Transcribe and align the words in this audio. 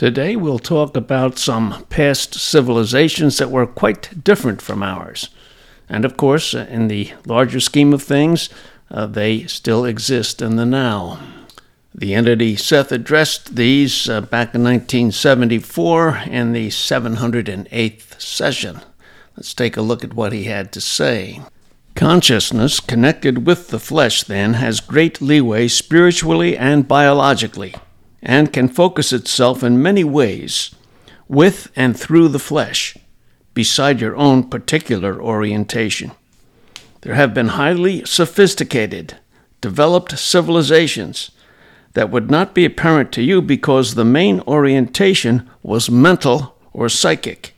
Today 0.00 0.34
we'll 0.34 0.58
talk 0.58 0.96
about 0.96 1.38
some 1.38 1.84
past 1.90 2.32
civilizations 2.32 3.36
that 3.36 3.50
were 3.50 3.66
quite 3.66 4.24
different 4.24 4.62
from 4.62 4.82
ours. 4.82 5.28
And 5.90 6.06
of 6.06 6.16
course, 6.16 6.54
in 6.54 6.88
the 6.88 7.12
larger 7.26 7.60
scheme 7.60 7.92
of 7.92 8.02
things, 8.02 8.48
uh, 8.90 9.04
they 9.04 9.44
still 9.44 9.84
exist 9.84 10.40
in 10.40 10.56
the 10.56 10.64
now. 10.64 11.20
The 11.94 12.14
entity 12.14 12.56
Seth 12.56 12.92
addressed 12.92 13.56
these 13.56 14.08
uh, 14.08 14.22
back 14.22 14.54
in 14.54 14.64
1974 14.64 16.22
in 16.30 16.54
the 16.54 16.68
708th 16.68 18.18
session. 18.18 18.80
Let's 19.36 19.52
take 19.52 19.76
a 19.76 19.82
look 19.82 20.02
at 20.02 20.14
what 20.14 20.32
he 20.32 20.44
had 20.44 20.72
to 20.72 20.80
say. 20.80 21.42
Consciousness 21.94 22.80
connected 22.80 23.46
with 23.46 23.68
the 23.68 23.78
flesh, 23.78 24.22
then, 24.22 24.54
has 24.54 24.80
great 24.80 25.20
leeway 25.20 25.68
spiritually 25.68 26.56
and 26.56 26.88
biologically 26.88 27.74
and 28.22 28.52
can 28.52 28.68
focus 28.68 29.12
itself 29.12 29.62
in 29.62 29.82
many 29.82 30.04
ways 30.04 30.74
with 31.28 31.70
and 31.76 31.98
through 31.98 32.28
the 32.28 32.38
flesh, 32.38 32.96
beside 33.54 34.00
your 34.00 34.16
own 34.16 34.42
particular 34.48 35.22
orientation. 35.22 36.10
There 37.02 37.14
have 37.14 37.32
been 37.32 37.48
highly 37.48 38.04
sophisticated, 38.04 39.16
developed 39.60 40.18
civilizations 40.18 41.30
that 41.94 42.10
would 42.10 42.30
not 42.30 42.54
be 42.54 42.64
apparent 42.64 43.12
to 43.12 43.22
you 43.22 43.40
because 43.40 43.94
the 43.94 44.04
main 44.04 44.40
orientation 44.40 45.48
was 45.62 45.90
mental 45.90 46.56
or 46.72 46.88
psychic, 46.88 47.54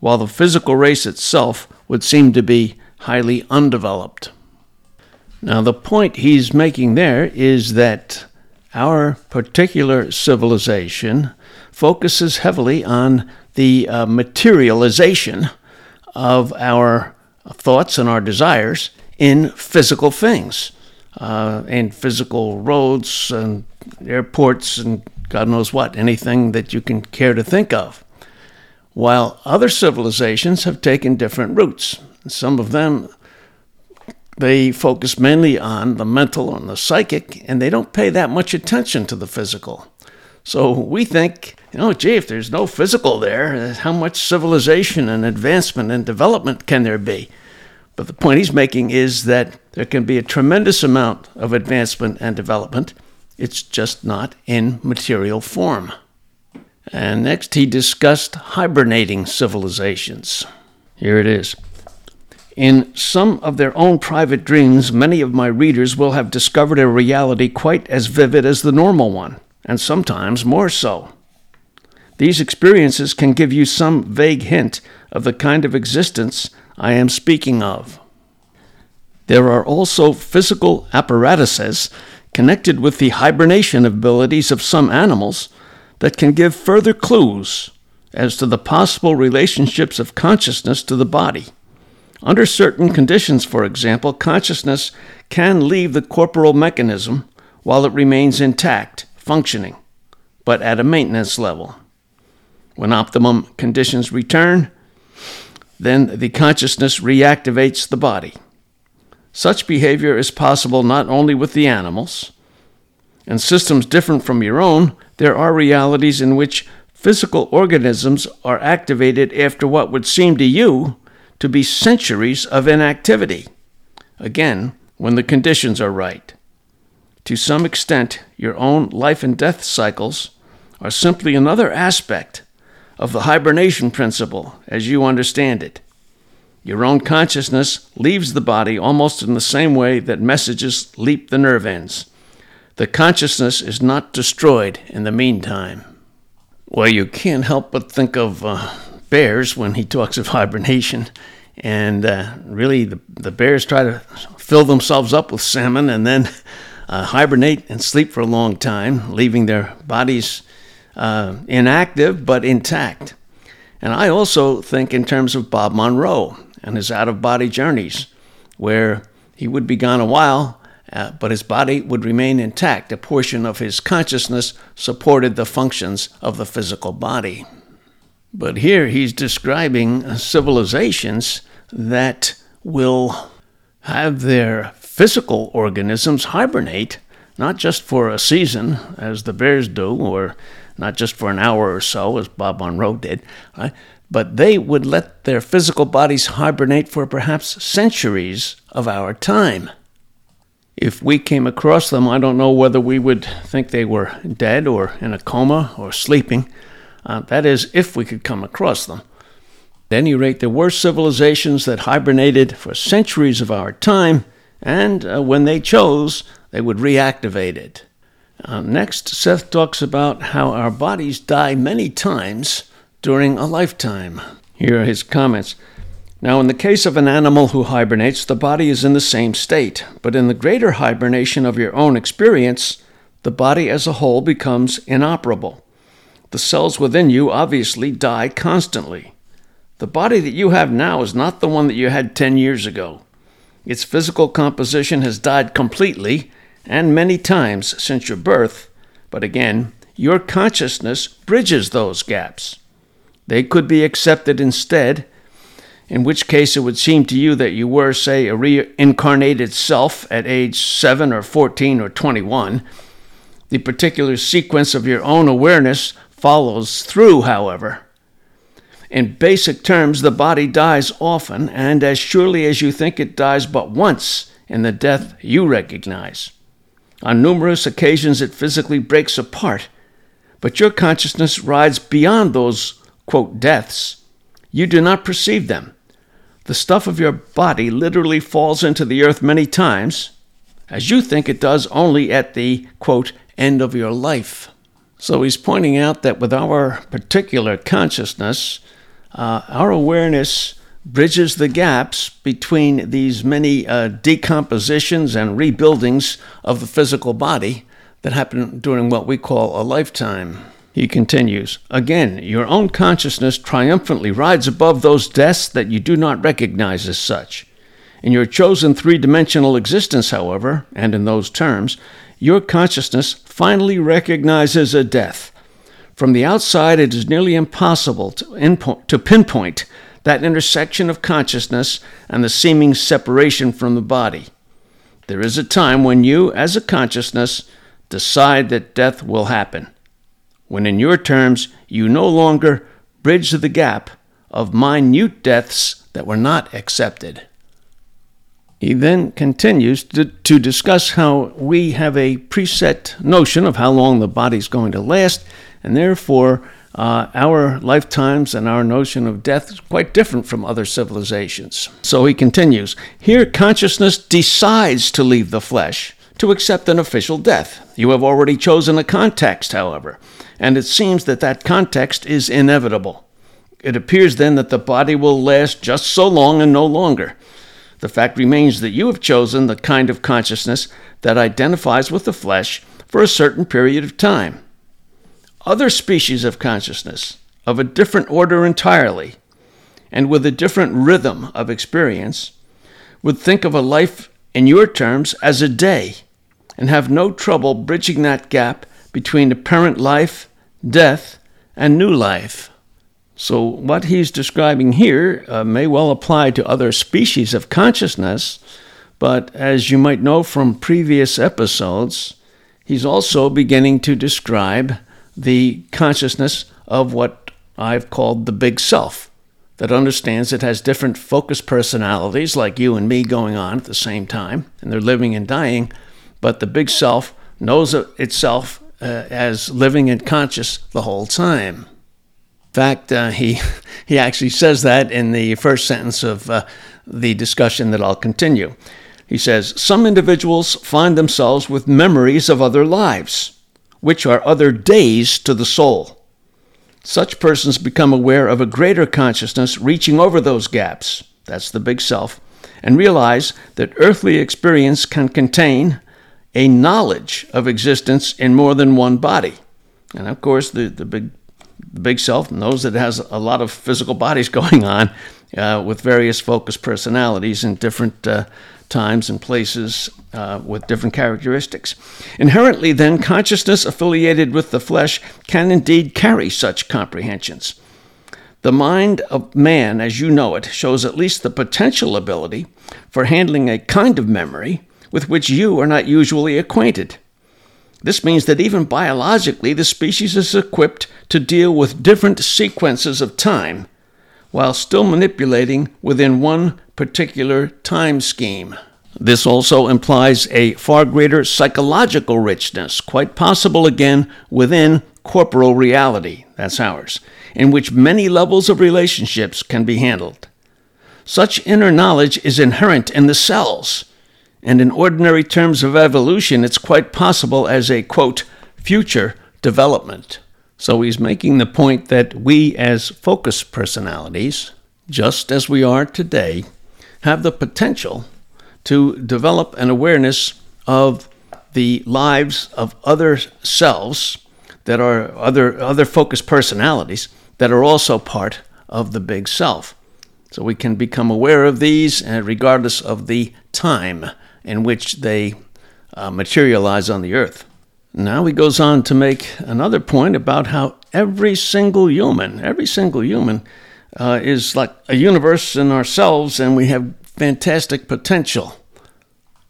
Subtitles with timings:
[0.00, 4.30] while the physical race itself would seem to be highly undeveloped.
[5.42, 8.24] Now, the point he's making there is that
[8.76, 11.30] our particular civilization
[11.72, 15.48] focuses heavily on the uh, materialization
[16.14, 17.14] of our
[17.54, 20.72] thoughts and our desires in physical things,
[21.18, 23.64] uh, in physical roads and
[24.06, 28.04] airports and God knows what, anything that you can care to think of.
[28.92, 32.00] While other civilizations have taken different routes.
[32.28, 33.08] Some of them
[34.36, 38.54] they focus mainly on the mental and the psychic, and they don't pay that much
[38.54, 39.86] attention to the physical.
[40.44, 45.24] So we think, you know, gee, if there's no physical there, how much civilization and
[45.24, 47.28] advancement and development can there be?
[47.96, 52.18] But the point he's making is that there can be a tremendous amount of advancement
[52.20, 52.92] and development.
[53.38, 55.92] It's just not in material form.
[56.92, 60.44] And next, he discussed hibernating civilizations.
[60.94, 61.56] Here it is.
[62.56, 66.88] In some of their own private dreams, many of my readers will have discovered a
[66.88, 71.12] reality quite as vivid as the normal one, and sometimes more so.
[72.16, 74.80] These experiences can give you some vague hint
[75.12, 78.00] of the kind of existence I am speaking of.
[79.26, 81.90] There are also physical apparatuses
[82.32, 85.50] connected with the hibernation abilities of some animals
[85.98, 87.70] that can give further clues
[88.14, 91.46] as to the possible relationships of consciousness to the body.
[92.22, 94.90] Under certain conditions, for example, consciousness
[95.28, 97.28] can leave the corporal mechanism
[97.62, 99.76] while it remains intact, functioning,
[100.44, 101.76] but at a maintenance level.
[102.74, 104.70] When optimum conditions return,
[105.78, 108.34] then the consciousness reactivates the body.
[109.32, 112.32] Such behavior is possible not only with the animals.
[113.26, 119.32] In systems different from your own, there are realities in which physical organisms are activated
[119.34, 120.96] after what would seem to you
[121.38, 123.46] to be centuries of inactivity.
[124.18, 126.32] Again, when the conditions are right.
[127.24, 130.30] To some extent, your own life and death cycles
[130.80, 132.42] are simply another aspect
[132.98, 135.80] of the hibernation principle as you understand it.
[136.62, 141.38] Your own consciousness leaves the body almost in the same way that messages leap the
[141.38, 142.10] nerve ends.
[142.76, 145.84] The consciousness is not destroyed in the meantime.
[146.68, 148.74] Well, you can't help but think of uh,
[149.10, 151.08] bears when he talks of hibernation.
[151.58, 154.00] And uh, really, the, the bears try to
[154.38, 156.28] fill themselves up with salmon and then
[156.88, 160.42] uh, hibernate and sleep for a long time, leaving their bodies
[160.96, 163.14] uh, inactive but intact.
[163.82, 168.06] And I also think in terms of Bob Monroe and his out of body journeys,
[168.56, 169.02] where
[169.34, 170.60] he would be gone a while,
[170.92, 172.92] uh, but his body would remain intact.
[172.92, 177.44] A portion of his consciousness supported the functions of the physical body.
[178.38, 181.40] But here he's describing civilizations
[181.72, 183.30] that will
[183.80, 186.98] have their physical organisms hibernate,
[187.38, 190.36] not just for a season, as the bears do, or
[190.76, 193.22] not just for an hour or so, as Bob Monroe did,
[193.56, 193.72] right?
[194.10, 199.70] but they would let their physical bodies hibernate for perhaps centuries of our time.
[200.76, 204.66] If we came across them, I don't know whether we would think they were dead
[204.66, 206.52] or in a coma or sleeping.
[207.06, 209.00] Uh, that is, if we could come across them.
[209.90, 214.24] At any rate, there were civilizations that hibernated for centuries of our time,
[214.60, 217.86] and uh, when they chose, they would reactivate it.
[218.44, 222.70] Uh, next, Seth talks about how our bodies die many times
[223.02, 224.20] during a lifetime.
[224.54, 225.54] Here are his comments.
[226.20, 229.34] Now, in the case of an animal who hibernates, the body is in the same
[229.34, 232.82] state, but in the greater hibernation of your own experience,
[233.22, 235.64] the body as a whole becomes inoperable.
[236.30, 239.14] The cells within you obviously die constantly.
[239.78, 242.66] The body that you have now is not the one that you had 10 years
[242.66, 243.02] ago.
[243.64, 246.30] Its physical composition has died completely
[246.64, 248.70] and many times since your birth,
[249.10, 252.58] but again, your consciousness bridges those gaps.
[253.26, 255.06] They could be accepted instead,
[255.88, 260.10] in which case it would seem to you that you were, say, a reincarnated self
[260.10, 262.62] at age 7 or 14 or 21.
[263.48, 267.80] The particular sequence of your own awareness follows through, however.
[268.90, 273.46] In basic terms, the body dies often, and as surely as you think it dies
[273.46, 276.30] but once in the death you recognize.
[277.02, 279.68] On numerous occasions, it physically breaks apart,
[280.40, 284.02] but your consciousness rides beyond those, quote, deaths.
[284.50, 285.74] You do not perceive them.
[286.44, 290.10] The stuff of your body literally falls into the earth many times,
[290.70, 294.48] as you think it does only at the, quote, end of your life.
[294.98, 298.60] So he's pointing out that with our particular consciousness,
[299.12, 300.54] uh, our awareness
[300.84, 307.64] bridges the gaps between these many uh, decompositions and rebuildings of the physical body
[308.02, 310.38] that happen during what we call a lifetime.
[310.72, 316.22] He continues Again, your own consciousness triumphantly rides above those deaths that you do not
[316.22, 317.46] recognize as such.
[318.02, 321.78] In your chosen three dimensional existence, however, and in those terms,
[322.18, 325.32] your consciousness finally recognizes a death.
[325.94, 329.64] From the outside, it is nearly impossible to, to pinpoint
[330.04, 334.26] that intersection of consciousness and the seeming separation from the body.
[335.08, 337.48] There is a time when you, as a consciousness,
[337.88, 339.68] decide that death will happen,
[340.48, 342.66] when in your terms you no longer
[343.02, 343.90] bridge the gap
[344.30, 347.26] of minute deaths that were not accepted.
[348.58, 354.00] He then continues to, to discuss how we have a preset notion of how long
[354.00, 355.26] the body's going to last,
[355.62, 360.64] and therefore uh, our lifetimes and our notion of death is quite different from other
[360.64, 361.68] civilizations.
[361.82, 367.74] So he continues Here, consciousness decides to leave the flesh, to accept an official death.
[367.76, 369.98] You have already chosen a context, however,
[370.38, 373.06] and it seems that that context is inevitable.
[373.60, 377.16] It appears then that the body will last just so long and no longer.
[377.80, 380.68] The fact remains that you have chosen the kind of consciousness
[381.02, 384.42] that identifies with the flesh for a certain period of time.
[385.44, 389.14] Other species of consciousness, of a different order entirely,
[389.92, 392.32] and with a different rhythm of experience,
[393.02, 395.94] would think of a life in your terms as a day
[396.58, 400.28] and have no trouble bridging that gap between apparent life,
[400.68, 401.18] death,
[401.54, 402.50] and new life.
[403.18, 408.38] So, what he's describing here uh, may well apply to other species of consciousness,
[408.98, 412.14] but as you might know from previous episodes,
[412.66, 414.76] he's also beginning to describe
[415.16, 419.10] the consciousness of what I've called the big self
[419.56, 423.74] that understands it has different focus personalities like you and me going on at the
[423.74, 425.72] same time, and they're living and dying,
[426.20, 431.66] but the big self knows itself uh, as living and conscious the whole time.
[432.56, 433.38] Fact, uh, he,
[433.86, 436.46] he actually says that in the first sentence of uh,
[436.86, 438.54] the discussion that I'll continue.
[439.06, 443.38] He says, Some individuals find themselves with memories of other lives
[443.80, 446.02] which are other days to the soul.
[446.82, 451.82] Such persons become aware of a greater consciousness reaching over those gaps, that's the big
[451.82, 452.18] self,
[452.62, 455.82] and realize that earthly experience can contain
[456.34, 459.34] a knowledge of existence in more than one body.
[459.94, 461.10] And of course, the, the, big,
[461.72, 464.90] the big self knows that it has a lot of physical bodies going on
[465.36, 468.24] uh, with various focused personalities in different uh,
[468.68, 471.74] times and places uh, with different characteristics.
[472.18, 477.60] Inherently, then, consciousness affiliated with the flesh can indeed carry such comprehensions.
[478.42, 482.46] The mind of man, as you know it, shows at least the potential ability
[482.90, 486.96] for handling a kind of memory with which you are not usually acquainted.
[487.86, 493.16] This means that even biologically, the species is equipped to deal with different sequences of
[493.16, 493.68] time
[494.32, 498.56] while still manipulating within one particular time scheme.
[498.98, 506.58] This also implies a far greater psychological richness, quite possible again within corporal reality, that's
[506.58, 506.98] ours,
[507.36, 510.26] in which many levels of relationships can be handled.
[511.04, 513.84] Such inner knowledge is inherent in the cells,
[514.46, 518.22] and in ordinary terms of evolution, it's quite possible as a quote,
[518.56, 520.20] future development.
[520.56, 524.52] So he's making the point that we, as focus personalities,
[524.88, 526.44] just as we are today,
[527.00, 528.04] have the potential
[528.64, 531.08] to develop an awareness of
[531.52, 534.18] the lives of other selves
[534.64, 539.74] that are other other focused personalities that are also part of the big self.
[540.30, 544.06] So we can become aware of these, uh, regardless of the time
[544.46, 545.34] in which they
[545.94, 547.44] uh, materialize on the earth.
[547.92, 553.02] Now he goes on to make another point about how every single human, every single
[553.02, 553.42] human,
[553.96, 558.54] uh, is like a universe in ourselves, and we have fantastic potential.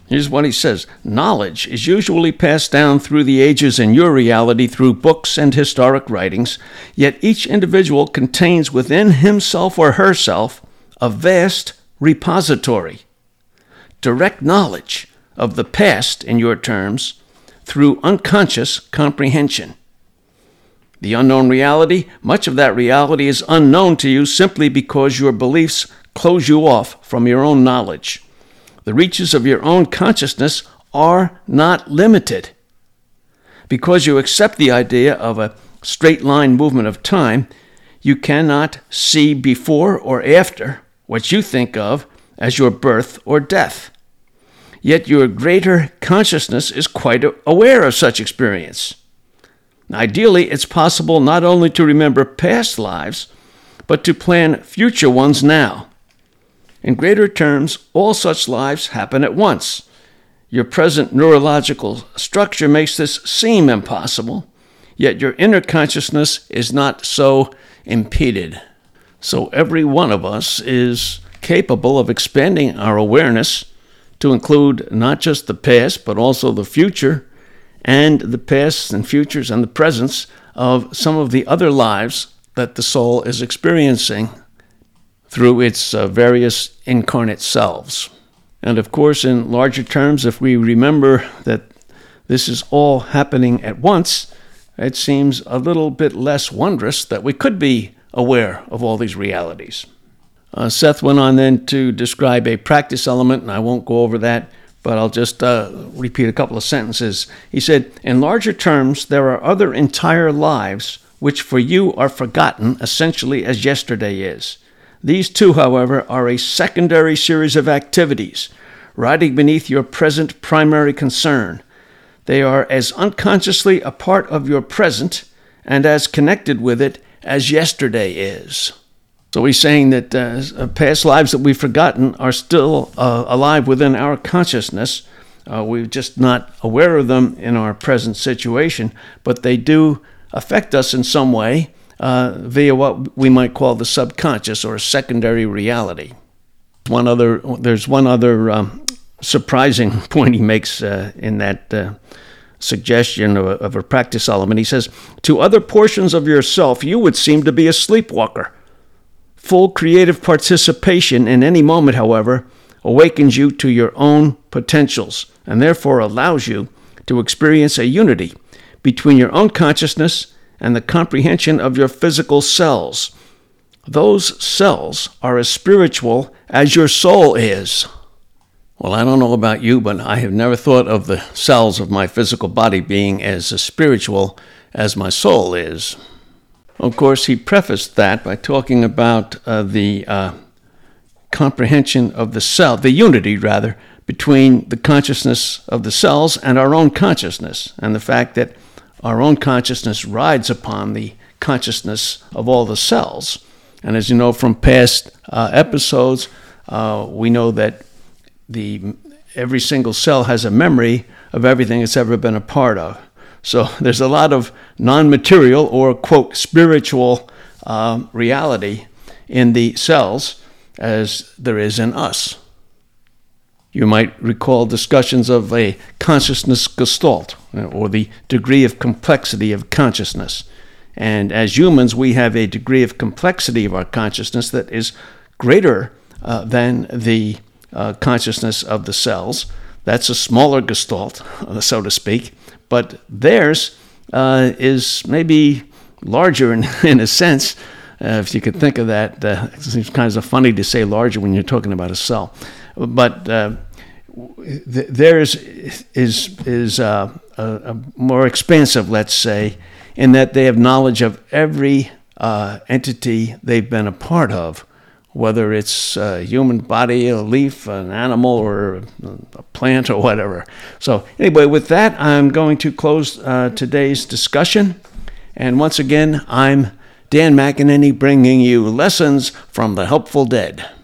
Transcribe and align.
Here's 0.09 0.29
what 0.29 0.45
he 0.45 0.53
says 0.53 0.87
Knowledge 1.03 1.67
is 1.67 1.89
usually 1.89 2.31
passed 2.31 2.71
down 2.71 3.01
through 3.01 3.25
the 3.25 3.41
ages 3.41 3.79
in 3.79 3.93
your 3.93 4.13
reality 4.13 4.69
through 4.69 4.95
books 4.95 5.37
and 5.37 5.53
historic 5.53 6.09
writings, 6.09 6.59
yet 6.95 7.19
each 7.21 7.47
individual 7.47 8.07
contains 8.07 8.73
within 8.73 9.11
himself 9.11 9.79
or 9.79 9.93
herself 9.93 10.63
a 11.01 11.11
vast 11.11 11.73
repository. 11.99 13.01
Direct 14.07 14.41
knowledge 14.41 15.09
of 15.37 15.57
the 15.57 15.65
past, 15.65 16.23
in 16.23 16.39
your 16.39 16.55
terms, 16.55 17.21
through 17.65 17.99
unconscious 18.05 18.79
comprehension. 18.79 19.75
The 21.01 21.15
unknown 21.15 21.49
reality, 21.49 22.07
much 22.23 22.47
of 22.47 22.55
that 22.55 22.77
reality 22.77 23.27
is 23.27 23.43
unknown 23.49 23.97
to 23.97 24.09
you 24.09 24.25
simply 24.25 24.69
because 24.69 25.19
your 25.19 25.33
beliefs 25.33 25.89
close 26.15 26.49
you 26.49 26.69
off 26.69 27.05
from 27.05 27.27
your 27.27 27.43
own 27.43 27.65
knowledge. 27.65 28.23
The 28.85 28.95
reaches 28.95 29.35
of 29.35 29.45
your 29.45 29.61
own 29.65 29.87
consciousness 29.87 30.63
are 30.95 31.41
not 31.49 31.91
limited. 31.91 32.51
Because 33.69 34.07
you 34.07 34.19
accept 34.19 34.57
the 34.57 34.71
idea 34.71 35.15
of 35.15 35.41
a 35.41 35.57
straight 35.83 36.23
line 36.23 36.55
movement 36.55 36.87
of 36.87 37.03
time, 37.03 37.49
you 38.03 38.15
cannot 38.15 38.79
see 38.89 39.35
before 39.35 39.99
or 39.99 40.23
after 40.23 40.83
what 41.07 41.33
you 41.33 41.43
think 41.43 41.77
of 41.77 42.07
as 42.39 42.57
your 42.57 42.71
birth 42.71 43.19
or 43.25 43.41
death. 43.41 43.91
Yet 44.87 45.09
your 45.09 45.27
greater 45.27 45.91
consciousness 46.01 46.71
is 46.71 46.87
quite 46.87 47.25
aware 47.45 47.83
of 47.83 47.97
such 47.97 48.21
experience. 48.21 48.95
Ideally, 49.93 50.49
it's 50.49 50.65
possible 50.65 51.19
not 51.19 51.43
only 51.43 51.71
to 51.71 51.85
remember 51.85 52.25
past 52.25 52.79
lives, 52.79 53.27
but 53.89 54.05
to 54.05 54.15
plan 54.15 54.63
future 54.63 55.11
ones 55.11 55.43
now. 55.43 55.89
In 56.85 56.95
greater 56.95 57.27
terms, 57.27 57.79
all 57.95 58.15
such 58.15 58.47
lives 58.47 58.95
happen 58.95 59.25
at 59.25 59.35
once. 59.35 59.89
Your 60.51 60.63
present 60.63 61.13
neurological 61.13 62.05
structure 62.15 62.69
makes 62.69 62.97
this 62.97 63.17
seem 63.25 63.69
impossible, 63.69 64.47
yet 64.97 65.21
your 65.21 65.33
inner 65.33 65.61
consciousness 65.63 66.49
is 66.49 66.73
not 66.73 67.05
so 67.05 67.51
impeded. 67.85 68.63
So 69.19 69.49
every 69.49 69.83
one 69.83 70.13
of 70.13 70.25
us 70.25 70.61
is 70.61 71.19
capable 71.41 71.99
of 71.99 72.09
expanding 72.09 72.79
our 72.79 72.97
awareness 72.97 73.65
to 74.21 74.33
include 74.33 74.91
not 74.91 75.21
just 75.21 75.47
the 75.47 75.55
past, 75.55 76.05
but 76.05 76.19
also 76.19 76.53
the 76.53 76.65
future, 76.65 77.29
and 77.85 78.21
the 78.21 78.39
pasts 78.39 78.91
and 78.91 79.07
futures 79.07 79.51
and 79.51 79.63
the 79.63 79.69
presence 79.69 80.27
of 80.55 80.97
some 80.97 81.17
of 81.17 81.31
the 81.31 81.47
other 81.47 81.71
lives 81.71 82.29
that 82.55 82.75
the 82.75 82.83
soul 82.83 83.23
is 83.23 83.43
experiencing 83.43 84.29
through 85.29 85.61
its 85.61 85.95
uh, 85.95 86.07
various 86.07 86.79
incarnate 86.85 87.41
selves. 87.41 88.11
And 88.63 88.79
of 88.79 88.91
course, 88.91 89.25
in 89.25 89.53
larger 89.53 89.83
terms, 89.83 90.25
if 90.25 90.41
we 90.41 90.57
remember 90.57 91.29
that 91.45 91.63
this 92.27 92.49
is 92.49 92.65
all 92.71 93.01
happening 93.01 93.63
at 93.63 93.79
once, 93.79 94.35
it 94.79 94.97
seems 94.97 95.43
a 95.47 95.59
little 95.59 95.91
bit 95.91 96.15
less 96.15 96.51
wondrous 96.51 97.05
that 97.05 97.23
we 97.23 97.33
could 97.33 97.59
be 97.59 97.95
aware 98.13 98.65
of 98.69 98.83
all 98.83 98.97
these 98.97 99.15
realities. 99.15 99.87
Uh, 100.57 100.71
Seth 100.71 101.03
went 101.03 101.19
on 101.19 101.37
then 101.37 101.67
to 101.67 101.93
describe 101.93 102.49
a 102.49 102.57
practice 102.57 103.07
element, 103.07 103.43
and 103.43 103.53
I 103.53 103.59
won't 103.59 103.85
go 103.85 104.01
over 104.01 104.17
that, 104.19 104.51
but 104.83 104.97
I'll 104.97 105.11
just 105.11 105.43
uh, 105.43 105.71
repeat 105.93 106.29
a 106.29 106.33
couple 106.33 106.57
of 106.57 106.65
sentences. 106.65 107.27
He 107.53 107.61
said, 107.61 107.93
In 108.03 108.23
larger 108.23 108.55
terms, 108.55 109.05
there 109.05 109.29
are 109.29 109.45
other 109.45 109.75
entire 109.75 110.33
lives 110.33 110.99
which 111.19 111.43
for 111.43 111.59
you 111.59 111.93
are 111.95 112.09
forgotten 112.09 112.79
essentially 112.81 113.45
as 113.45 113.65
yesterday 113.65 114.21
is. 114.21 114.59
These 115.05 115.29
two, 115.29 115.55
however, 115.55 116.07
are 116.09 116.29
a 116.29 116.39
secondary 116.39 117.17
series 117.17 117.57
of 117.57 117.69
activities, 117.69 118.49
riding 118.97 119.35
beneath 119.35 119.69
your 119.69 119.83
present 119.83 120.41
primary 120.41 120.93
concern. 120.93 121.63
They 122.25 122.43
are 122.43 122.67
as 122.71 122.93
unconsciously 122.93 123.83
a 123.83 123.91
part 123.91 124.27
of 124.29 124.49
your 124.49 124.63
present 124.63 125.25
and 125.65 125.85
as 125.85 126.07
connected 126.07 126.61
with 126.61 126.81
it 126.81 127.03
as 127.23 127.51
yesterday 127.51 128.13
is. 128.13 128.73
So 129.37 129.45
he's 129.45 129.61
saying 129.61 129.91
that 129.91 130.15
uh, 130.15 130.67
past 130.69 131.05
lives 131.05 131.33
that 131.33 131.41
we've 131.41 131.59
forgotten 131.59 132.15
are 132.15 132.33
still 132.33 132.91
uh, 132.97 133.27
alive 133.29 133.69
within 133.69 133.95
our 133.95 134.17
consciousness. 134.17 135.07
Uh, 135.47 135.63
we're 135.63 135.85
just 135.85 136.19
not 136.19 136.55
aware 136.63 136.97
of 136.97 137.07
them 137.07 137.37
in 137.39 137.55
our 137.55 137.75
present 137.75 138.17
situation, 138.17 138.95
but 139.25 139.43
they 139.43 139.59
do 139.59 140.01
affect 140.33 140.75
us 140.75 140.95
in 140.95 141.05
some 141.05 141.35
way 141.35 141.75
uh, 142.01 142.33
via 142.39 142.75
what 142.75 143.15
we 143.15 143.29
might 143.29 143.53
call 143.53 143.75
the 143.75 143.85
subconscious 143.85 144.65
or 144.65 144.75
a 144.75 144.81
secondary 144.81 145.45
reality. 145.45 146.15
One 146.87 147.07
other, 147.07 147.43
there's 147.59 147.87
one 147.87 148.07
other 148.07 148.51
um, 148.51 148.87
surprising 149.21 149.91
point 150.09 150.35
he 150.35 150.41
makes 150.41 150.83
uh, 150.83 151.13
in 151.15 151.37
that 151.37 151.75
uh, 151.75 151.93
suggestion 152.59 153.37
of 153.37 153.45
a, 153.45 153.51
of 153.51 153.77
a 153.77 153.83
practice 153.83 154.31
element. 154.31 154.57
He 154.57 154.65
says, 154.65 154.89
To 155.25 155.41
other 155.41 155.61
portions 155.61 156.15
of 156.15 156.27
yourself, 156.27 156.83
you 156.83 156.99
would 156.99 157.17
seem 157.17 157.43
to 157.43 157.53
be 157.53 157.67
a 157.67 157.75
sleepwalker. 157.75 158.55
Full 159.47 159.69
creative 159.69 160.23
participation 160.23 161.29
in 161.29 161.45
any 161.45 161.63
moment, 161.63 161.97
however, 161.97 162.49
awakens 162.83 163.37
you 163.37 163.53
to 163.53 163.69
your 163.69 163.93
own 163.95 164.33
potentials 164.51 165.27
and 165.47 165.63
therefore 165.63 166.01
allows 166.01 166.49
you 166.49 166.69
to 167.07 167.21
experience 167.21 167.79
a 167.79 167.87
unity 167.87 168.35
between 168.83 169.17
your 169.17 169.33
own 169.33 169.51
consciousness 169.51 170.35
and 170.59 170.75
the 170.75 170.81
comprehension 170.81 171.61
of 171.61 171.79
your 171.79 171.87
physical 171.87 172.43
cells. 172.43 173.15
Those 173.87 174.45
cells 174.45 175.11
are 175.23 175.39
as 175.39 175.49
spiritual 175.49 176.35
as 176.49 176.75
your 176.75 176.89
soul 176.89 177.37
is. 177.37 177.87
Well, 178.79 178.95
I 178.95 179.05
don't 179.05 179.21
know 179.21 179.33
about 179.33 179.63
you, 179.63 179.81
but 179.81 180.01
I 180.01 180.17
have 180.17 180.33
never 180.33 180.57
thought 180.57 180.89
of 180.89 181.07
the 181.07 181.21
cells 181.35 181.79
of 181.79 181.89
my 181.89 182.09
physical 182.09 182.49
body 182.49 182.81
being 182.81 183.23
as 183.23 183.47
spiritual 183.63 184.37
as 184.75 184.97
my 184.97 185.09
soul 185.09 185.55
is. 185.55 185.97
Of 186.79 186.97
course, 186.97 187.27
he 187.27 187.37
prefaced 187.37 187.97
that 187.97 188.23
by 188.23 188.37
talking 188.37 188.85
about 188.85 189.37
uh, 189.47 189.63
the 189.63 190.05
uh, 190.07 190.33
comprehension 191.31 192.13
of 192.13 192.33
the 192.33 192.41
cell, 192.41 192.77
the 192.77 192.91
unity, 192.91 193.37
rather, 193.37 193.77
between 194.07 194.69
the 194.69 194.77
consciousness 194.77 195.67
of 195.69 195.83
the 195.83 195.91
cells 195.91 196.37
and 196.37 196.59
our 196.59 196.75
own 196.75 196.91
consciousness, 196.91 197.73
and 197.79 197.95
the 197.95 198.01
fact 198.01 198.35
that 198.35 198.55
our 199.03 199.21
own 199.21 199.37
consciousness 199.37 200.05
rides 200.05 200.51
upon 200.51 200.93
the 200.93 201.15
consciousness 201.41 202.23
of 202.35 202.49
all 202.49 202.65
the 202.65 202.77
cells. 202.77 203.45
And 203.83 203.97
as 203.97 204.11
you 204.11 204.17
know 204.17 204.33
from 204.33 204.55
past 204.55 205.11
uh, 205.29 205.51
episodes, 205.53 206.29
uh, 206.69 207.07
we 207.09 207.31
know 207.31 207.51
that 207.53 207.83
the 208.49 208.95
every 209.35 209.61
single 209.61 209.93
cell 209.93 210.25
has 210.25 210.45
a 210.45 210.51
memory 210.51 211.05
of 211.33 211.45
everything 211.45 211.83
it's 211.83 211.97
ever 211.97 212.17
been 212.17 212.35
a 212.35 212.41
part 212.41 212.79
of. 212.79 213.01
So 213.43 213.65
there's 213.81 214.01
a 214.01 214.09
lot 214.09 214.33
of 214.33 214.53
non-material 214.79 215.67
or 215.67 215.95
quote 215.95 216.37
spiritual 216.37 217.31
um, 217.67 218.11
reality 218.13 218.87
in 219.29 219.53
the 219.53 219.75
cells 219.75 220.43
as 220.79 221.35
there 221.39 221.59
is 221.59 221.79
in 221.79 221.93
us. 221.93 222.39
You 223.73 223.87
might 223.87 224.21
recall 224.23 224.65
discussions 224.65 225.29
of 225.29 225.53
a 225.53 225.77
consciousness 225.99 226.67
gestalt, 226.67 227.37
or 227.53 227.91
the 227.91 228.09
degree 228.27 228.65
of 228.65 228.79
complexity 228.79 229.53
of 229.53 229.69
consciousness. 229.69 230.45
And 230.97 231.31
as 231.31 231.59
humans, 231.59 231.95
we 231.95 232.15
have 232.15 232.35
a 232.35 232.47
degree 232.47 232.83
of 232.83 232.97
complexity 232.97 233.67
of 233.67 233.75
our 233.75 233.85
consciousness 233.85 234.51
that 234.51 234.71
is 234.71 234.93
greater 235.37 235.93
uh, 236.23 236.45
than 236.45 236.87
the 236.91 237.37
uh, 237.73 237.93
consciousness 237.95 238.63
of 238.63 238.87
the 238.87 238.95
cells. 238.95 239.47
That's 239.85 240.09
a 240.09 240.15
smaller 240.15 240.63
gestalt, 240.63 241.21
uh, 241.43 241.61
so 241.61 241.83
to 241.83 241.91
speak, 241.91 242.33
but 242.69 243.01
theirs 243.09 243.77
uh, 244.13 244.53
is 244.59 245.07
maybe 245.07 245.65
larger 246.03 246.53
in, 246.53 246.65
in 246.83 247.01
a 247.01 247.07
sense. 247.07 247.57
Uh, 248.01 248.21
if 248.21 248.35
you 248.35 248.41
could 248.41 248.57
think 248.57 248.77
of 248.79 248.89
that, 248.89 249.25
uh, 249.25 249.49
it 249.55 249.63
seems 249.63 249.89
kind 249.89 250.15
of 250.15 250.25
funny 250.25 250.53
to 250.53 250.63
say 250.63 250.85
larger 250.85 251.19
when 251.19 251.33
you're 251.33 251.43
talking 251.43 251.73
about 251.73 251.91
a 251.91 251.97
cell. 251.97 252.35
But 252.77 253.27
theirs 254.47 255.35
is 255.35 256.39
is 256.47 256.81
uh, 256.81 257.17
a, 257.37 257.43
a 257.43 257.77
more 257.97 258.27
expansive, 258.27 258.91
let's 258.91 259.15
say, 259.15 259.59
in 259.95 260.13
that 260.13 260.35
they 260.35 260.45
have 260.45 260.59
knowledge 260.59 261.03
of 261.03 261.23
every 261.33 261.91
uh, 262.17 262.61
entity 262.69 263.35
they've 263.43 263.69
been 263.69 263.87
a 263.87 263.93
part 263.93 264.33
of, 264.33 264.66
whether 265.17 265.51
it's 265.51 265.97
a 265.97 266.23
human 266.23 266.59
body, 266.59 267.09
a 267.09 267.23
leaf, 267.23 267.67
an 267.67 267.91
animal, 267.91 268.33
or 268.33 268.83
a 269.35 269.43
plant, 269.55 269.89
or 269.89 270.03
whatever. 270.03 270.45
So, 270.79 271.07
anyway, 271.19 271.47
with 271.47 271.69
that, 271.69 271.99
I'm 271.99 272.29
going 272.29 272.59
to 272.59 272.71
close 272.71 273.19
uh, 273.21 273.49
today's 273.57 274.05
discussion. 274.05 274.79
And 275.35 275.59
once 275.59 275.79
again, 275.79 276.23
I'm 276.29 276.73
Dan 277.09 277.35
McEnany 277.35 277.99
bringing 277.99 278.43
you 278.43 278.69
lessons 278.69 279.31
from 279.31 279.75
the 279.75 279.87
helpful 279.87 280.27
dead. 280.27 280.76